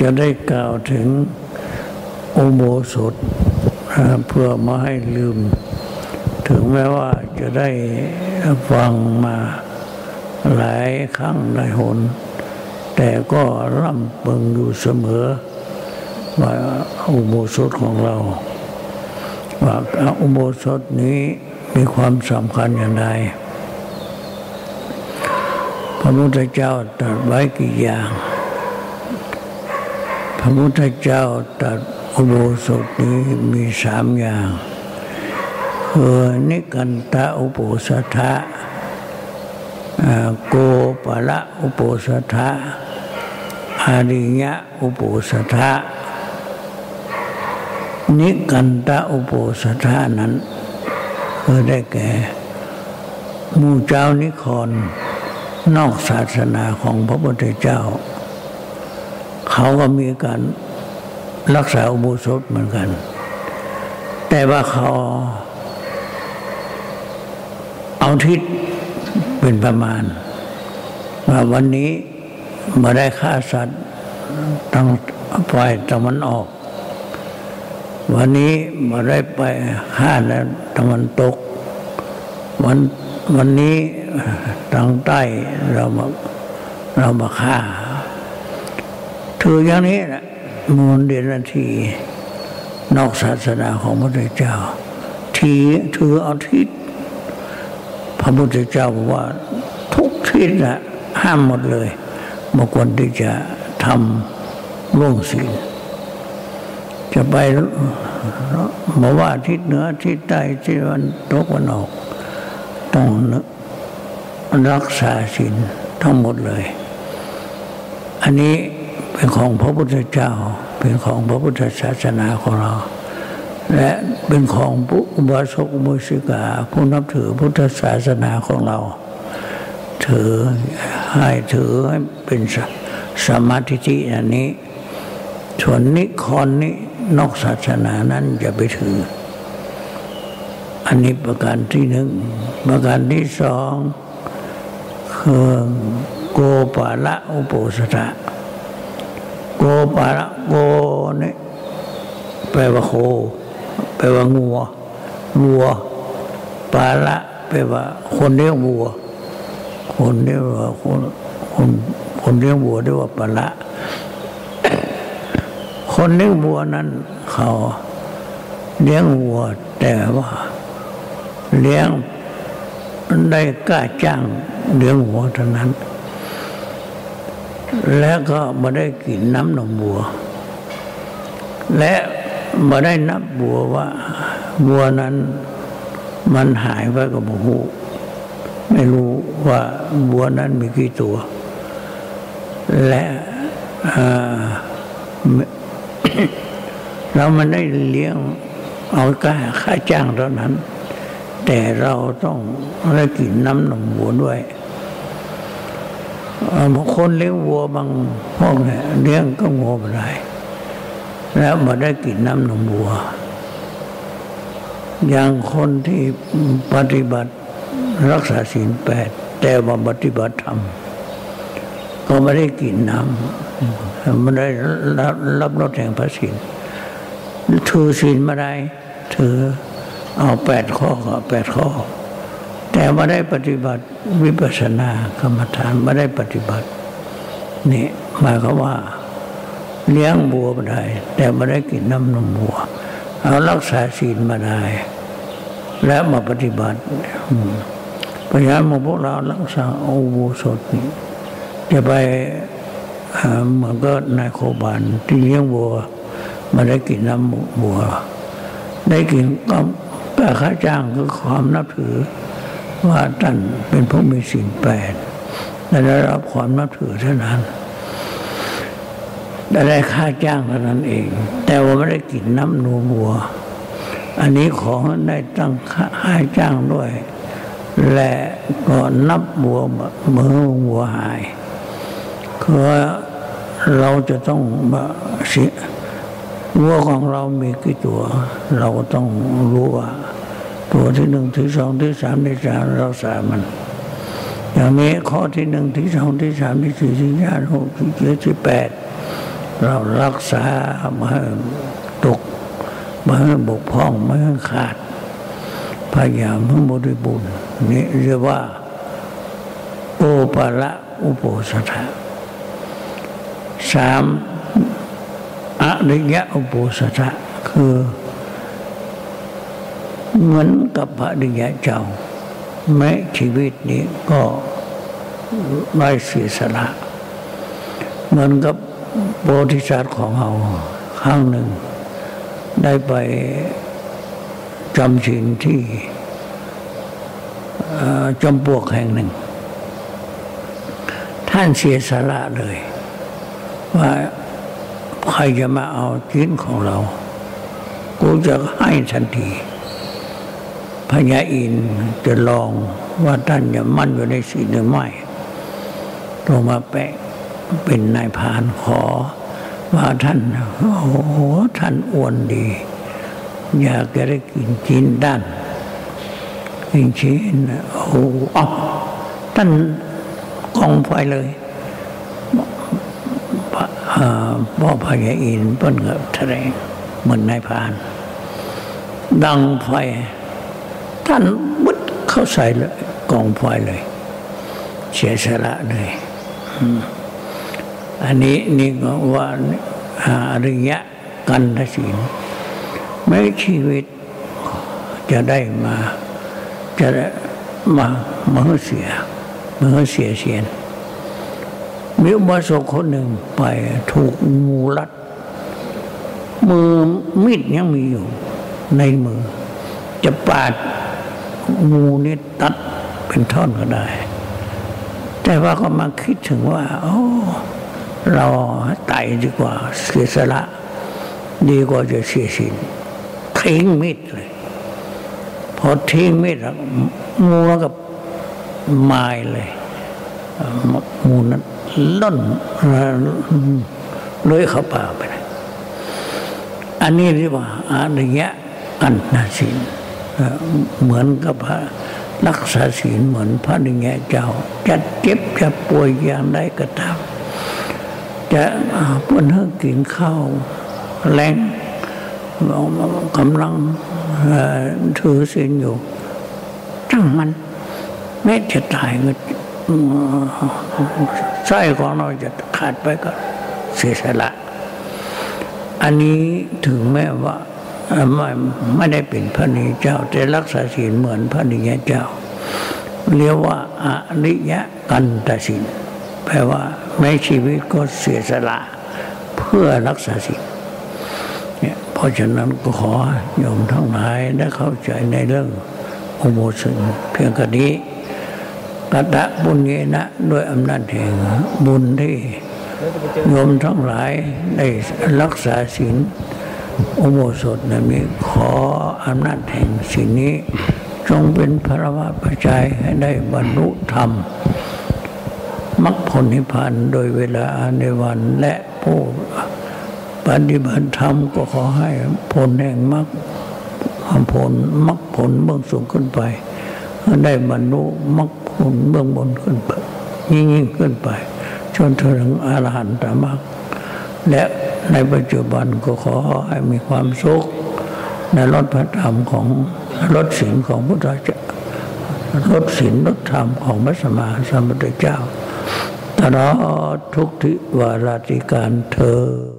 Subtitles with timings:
[0.00, 1.06] จะได้กล่าวถึง
[2.36, 3.14] อุโบสถ
[4.26, 5.36] เพื่อไม่ให้ลืม
[6.48, 7.08] ถึงแม้ว่า
[7.40, 7.68] จะได้
[8.70, 8.92] ฟัง
[9.24, 9.36] มา
[10.56, 11.98] หลายครั้งหลายหน
[12.96, 13.42] แต่ก็
[13.80, 15.26] ร่ำเบิงอยู่เสมอ
[16.40, 16.52] ว่า
[17.14, 18.16] อุโบสถของเรา
[19.64, 19.76] ว่า
[20.20, 21.18] อุโบสถนี้
[21.74, 23.06] มีความสำคัญอย่างไร
[25.98, 28.08] พระพุทธเจ้าตรัสไว้กี่อย่าง
[30.48, 31.22] ระพุทธเจ้า
[31.60, 31.78] ตรัส
[32.14, 32.34] อุโบ
[32.66, 33.18] สถนี้
[33.52, 34.48] มีสามอย่าง
[35.90, 38.32] คือนิกันตะอุโบสถะ
[40.48, 40.54] โก
[41.04, 42.48] ปะละอุโบสถะ
[43.84, 45.70] อาริยะอุโบสถะ
[48.18, 50.32] นิกันตะอุโบสถานั้น
[51.42, 52.08] คือได้แก่
[53.60, 54.68] มูเจ้านิคร
[55.76, 57.80] นอกศาสนาของพระพุทธเจ้า
[59.60, 60.40] เขาก็มีการ
[61.56, 62.88] รักษาอุโบสถเหมือนกัน
[64.28, 64.88] แต่ว่าเขา
[68.00, 68.40] เอาทิศ
[69.40, 70.02] เป็นประมาณ
[71.28, 71.90] ว่าวันนี้
[72.82, 73.78] มาได้ฆ่าสัตว์
[74.74, 74.86] ตั้ง
[75.52, 76.46] ฝ่ายตะวันออก
[78.14, 78.52] วันนี้
[78.90, 79.40] มาได้ไป
[79.96, 80.44] ฆ่าแล้ว
[80.76, 81.34] ตะวันตก
[82.64, 82.78] วัน
[83.36, 83.76] วันนี้
[84.72, 85.20] ทางใต้
[85.74, 86.06] เรามา
[86.98, 87.56] เรามาฆ่า
[89.50, 90.22] ถืออย่างนี้แหละ
[90.76, 91.66] มูลเดนที
[92.96, 94.54] นอกศาสนาของพระพุทธเจ้า
[95.36, 95.52] ที
[95.96, 96.68] ถือเอาทิศ
[98.20, 99.24] พระพุทธเจ้าบอกว่า
[99.94, 100.78] ทุกทิศนะ
[101.22, 101.88] ห้ามหมดเลย
[102.56, 103.30] บางคนที่จะ
[103.84, 105.48] ทำร่วงศีล
[107.14, 107.36] จะไป
[109.00, 111.90] บอกว่าทิศเหนือทิศใต้ทิศวันตกวันออก
[112.94, 113.08] ต้อง
[114.72, 115.54] รักษาศีล
[116.02, 116.64] ทั้งหมดเลย
[118.24, 118.56] อันนี้
[119.12, 120.30] เป็นของพระพุทธเจ้า
[120.78, 122.72] เป็นของพระพุทธศาสนาของเรา
[123.76, 123.90] และ
[124.28, 128.78] เป็นของผู้บาสกอุสิกา ผู้นับถือพุทธศาสนาของเรา
[130.06, 130.30] ถือ
[131.12, 132.40] ให้ถือให้เป็น
[133.26, 134.48] สมาธิอันนี้
[135.62, 136.74] ส่วนนิคอนนี้
[137.18, 138.96] นอกศาสนานั้นอย่าไปถือ
[140.86, 142.08] อันนี้ประการที่หนึ่ง
[142.68, 143.72] ประการที่สอง
[145.16, 145.48] คือ
[146.32, 146.38] โก
[146.74, 148.06] ปาละอุปสถะ
[149.96, 150.54] ปาละโก
[151.22, 151.32] นี่
[152.50, 152.92] แปลว่าโค
[153.96, 154.56] แปลว่างัว
[155.42, 155.64] วัว
[156.72, 157.16] ปาละ
[157.48, 157.82] แปลว่า
[158.16, 158.84] คนเลี้ยงวัว
[159.94, 161.00] คนเรียกว่าคน
[161.54, 161.68] คน
[162.22, 163.48] คนเลี้ยงวัวเรียกว่าปาละ
[165.92, 166.86] คนเลี้ยงวัวนั้น
[167.32, 167.48] เขา
[168.82, 169.40] เลี้ยงวัว
[169.80, 170.28] แต่ว่า
[171.60, 171.88] เลี้ยง
[173.30, 174.22] ได้กล้าจ้าง
[174.78, 175.68] เลี้ยงวัวเท่านั้น
[178.00, 180.00] แล้วก็มาได้กินน้ำนมวัว
[181.78, 181.94] และ
[182.68, 183.86] มาได้นับบัวว่า
[184.66, 185.14] วัวนั้น
[186.34, 187.58] มันหายไปกับหู
[188.70, 189.10] ไม่รู้
[189.48, 189.60] ว่า
[190.10, 191.16] บัวนั้นมีกี่ตัว
[192.88, 193.04] และ
[197.14, 198.16] เรามันได้เลี้ยง
[198.94, 200.52] เอาค่าค่าจ้างเท่านั้น
[201.46, 202.38] แต่เราต้อง
[202.96, 204.38] ได้กินน้ำนมวัวด้วย
[206.74, 207.88] บางคนเลี้ยงวัวบาง
[208.36, 210.08] พวกเนี่ยเลี้ยงก็งัวไม่ได้
[211.36, 212.90] แล้วมาได้กินน้ำนมวัว
[215.08, 216.02] อย่างคนที่
[216.74, 217.32] ปฏิบัติ
[218.12, 219.08] รักษาศีลแปด
[219.40, 220.58] แต่ว่าปฏิบัติธรรม
[222.06, 224.48] ก็ไม่ได้กินน้ำไม่ได้
[224.98, 226.34] รับรับรสแห่งพระศีล
[227.68, 228.52] ถือศีลมาได้
[229.14, 229.36] ถือ
[230.18, 231.68] เอาแปดข้อก็แปดข้อ
[232.78, 233.82] แต่ไม่ได้ปฏิบัติ
[234.22, 234.90] วิปัสสนา
[235.20, 236.66] กรรมฐานไม่ได้ปฏิบัติ
[237.70, 237.86] นี่
[238.20, 238.74] หมายความว่า
[239.90, 240.82] เลี้ยงบัวมาได้
[241.16, 242.56] แต่ไม่ได้กินน้ำนมบัว
[243.22, 244.62] เอารักษาศีลมาได้
[245.86, 246.78] แล้วมาปฏิบัติ
[248.30, 250.86] พยายามพวกเรารักษาโอโบสถนี่
[251.70, 251.92] จะไป
[253.54, 255.70] เหมือนก็นายโคบานที่เลี้ยงบัว
[256.54, 257.78] มาได้กินน้ำบัว
[258.90, 259.58] ได้กินก็
[260.40, 261.96] ค่าจ้างคือความนับถือ
[262.86, 263.36] ว่าท่าน
[263.68, 264.92] เป็นผู้มีสิ่งแปด
[265.68, 267.40] และได้รับความนับถือเท่านั้น
[269.50, 271.06] ได้ได้ค่าจ้างเท่านั้นเอง
[271.46, 273.10] แต่ว่าไม่ได้กินน้ำนูบัว
[274.20, 276.90] อันนี้ของได้ตั้งค่าจ้างด้วย
[277.92, 278.12] และ
[278.68, 278.78] ก็
[279.08, 281.20] นับบัวเมื่อบัวหาย
[282.42, 282.62] คือ
[283.78, 284.40] เราจะต้อง
[285.28, 285.50] เสีย
[286.60, 288.00] วัวของเรามีกี่ตัว
[288.58, 289.06] เราต้อง
[289.52, 289.88] รู้ว่า
[290.72, 293.42] ตัวที่หนึ่งที่สองที่สามที่สามเราสามัน
[294.54, 298.68] อย่างนี้ข้อที่หนึ่งที่สองที่สามที่สี่ที่ห้าหกที่เจ็ดที่แปด
[299.62, 300.44] เรารักษา
[300.94, 301.22] ไม่ให้
[302.06, 302.20] ตก
[303.02, 304.76] ไม่ให้บกพร่องไม่ให้ขาด
[305.94, 307.28] พยายามให้บริบูรณ์
[307.70, 308.38] นี่เรียกว่า
[309.96, 310.02] โอ
[310.34, 310.72] ปะละ
[311.02, 311.82] อุโปสถะ
[313.72, 314.04] สาม
[315.62, 317.08] อริยะอุโปสถะ
[317.48, 317.74] คือ
[320.22, 321.80] เหมือนกับพระริยะเจ้า
[322.76, 324.20] แม้ชีวิตนี้ก็
[325.74, 326.66] ไร้เสียสละ
[328.08, 328.56] เหมือนกับ
[329.22, 330.30] โพธิสัตว์ของเรา
[331.00, 331.46] ครั้งหนึ่ง
[332.62, 332.92] ได้ไป
[334.76, 335.60] จำศีลที่
[338.22, 339.10] จำปวกแห่งหนึ่ง
[341.30, 342.56] ท่านเสียสละเลย
[343.76, 343.90] ว่า
[345.10, 346.76] ใครจะมาเอาชิ้นของเรา
[348.00, 349.28] กูจะให้ทันที
[350.90, 351.54] พญาอิน
[352.06, 352.50] จะลอง
[353.04, 354.86] ว่าท่านจะมั่นอยู่ในศีลหรือไม่
[356.26, 356.92] ลงมาแปะ
[357.64, 358.80] เป็นนายพานขอ
[359.74, 360.18] ว่าท่าน
[360.56, 361.18] โอ้โห
[361.58, 362.46] ท่านอ้วนดี
[363.62, 365.22] อยากจะได้กินจีนด้าน
[366.70, 367.36] กินชิ้น
[367.70, 367.94] โอ้โห
[369.36, 369.48] ท่าน
[370.56, 371.28] กองไฟเลย
[374.58, 376.48] พ่อพญาอินเปิ้นกับแถลง
[377.02, 377.72] เหมือนนายพาน
[379.24, 379.70] ดังไฟ
[381.08, 381.22] ท่าน
[381.64, 381.78] บุด
[382.08, 382.72] เข้าใส่เลย
[383.10, 383.80] กองไฟเลย
[384.94, 385.88] เสียสละเลย
[388.04, 389.26] อันนี้นี่ก็ว่า
[390.30, 390.78] อริยะ
[391.28, 391.96] กันทศีล
[393.06, 393.84] ไม่ชีวิต
[395.10, 395.76] จะได้มา
[396.78, 397.06] จะได้
[397.76, 397.86] มา
[398.34, 398.86] มหเสีย
[399.60, 400.44] มหเสียเสียน
[402.02, 403.06] มีอุบาสกคนหนึ่ง
[403.36, 403.42] ไป
[403.92, 404.12] ถูก
[404.46, 404.90] งูรัด
[406.48, 406.70] มือ
[407.24, 408.04] มีดยังมีอยู่
[408.76, 409.20] ในมือ
[410.04, 410.52] จะปาด
[411.72, 412.54] งูนี่ตัด
[413.06, 413.86] เป็นท่อนก็ได้
[415.22, 416.96] แต่ว่าก็มาคิดถึงว่า โอ้
[418.14, 418.26] เรา
[418.90, 419.52] ตายดีกว่า
[419.82, 420.42] เสียสละ
[421.50, 422.54] ดีกว่าจะเสียสิน
[423.38, 424.28] ทิ้งมีดเลย
[425.58, 426.54] พอทิ้งมีดล้ว
[427.28, 427.68] งูก็
[428.90, 429.48] มายเลย
[431.08, 431.42] งูนั้น
[432.00, 432.18] ล่น
[434.24, 435.22] เลื้อยเข้าป่าไปเลย
[436.82, 438.28] อันนี้เรียกว่าอาริยะ
[438.82, 439.56] อันนาศีล
[440.82, 441.58] เหมือนกับพระ
[442.26, 444.26] รักษาศีลเหมือนพระนิยเจ้า
[444.68, 446.96] จะเจ็บจะป่วยอย่างใดก็ตาม
[448.32, 448.44] จะ
[449.04, 450.22] เพื่อนเฮกินข้าว
[451.12, 451.34] แรง
[453.18, 453.54] กำลัง
[454.98, 455.74] ถือศีลอยู่
[456.90, 457.30] จังมัน
[458.24, 459.12] แม้จะตายก็
[461.46, 463.10] ไส้ของเราจะขาดไปก็
[463.76, 464.30] เสียสละ
[465.82, 466.20] อันนี้
[466.66, 467.36] ถึงแม้ว่า
[468.14, 468.28] ไม่
[468.76, 472.04] ไม่ได้เป็นพระนิเจ้า แต่รักษาศีลเหมือนพระนิยเจ้า
[473.16, 473.86] เรียกว่าอ
[474.24, 475.62] ริยะกันตศีล
[476.24, 476.62] แปลว่า
[476.98, 478.58] แม้ชีวิตก็เสียสละ
[479.36, 480.42] เพื่อรักษาศีล
[481.60, 482.92] เนี่ยเพราะฉะนั้นก็ขอ
[483.38, 485.48] โยมทั้งหลายได้เข้าใจในเรื่อง
[486.20, 486.74] อุโบสถ
[487.12, 487.70] เพียงกระนี้
[488.92, 491.12] กตะบุญเยนะด้วยอำนาจแห่ง
[491.66, 492.16] บุญที่
[493.28, 494.12] โยมทั้งหลาย
[494.56, 494.66] ได้
[495.22, 495.96] รักษาศีล
[497.00, 498.50] อุโบสถนั้นนี้ขอ
[499.06, 500.34] อำนาจแห่งสิ่งนี้
[501.08, 504.10] จงเป็นพระวะปัจจัยให้ได้บรรลุธรรม
[505.84, 507.46] มรรคผลนิพพานโดยเวลา
[507.78, 508.98] ในวันและผู้
[510.26, 511.90] ปฏิบัติธรรมก็ขอให้
[512.32, 513.06] ผลแห่งมรรค
[514.32, 514.52] ผล
[514.86, 516.20] มรรคผลเบื้องสูงขึ้นไป
[517.24, 517.82] ได้บรรลุ
[518.18, 519.70] มรรคผลเบื้องบนขึ้นไป
[520.32, 521.08] ยิ่งยิ่งขึ้นไป
[521.76, 523.38] จนถึงอรหันตมรรค
[524.30, 524.44] และ
[524.92, 526.16] ในปัจจุบันก็ขอ
[526.48, 527.44] ให้มีความสุข
[528.34, 529.46] ในรถพระธรรมของ
[530.14, 531.40] รถศีลของพุทธเจ้า
[532.52, 535.16] รถศีลรถธรรมของพระสมมาสัมพุทธเจ้า
[536.20, 536.50] ตลอ
[536.96, 539.57] ดทุกทิวาราติการเธอ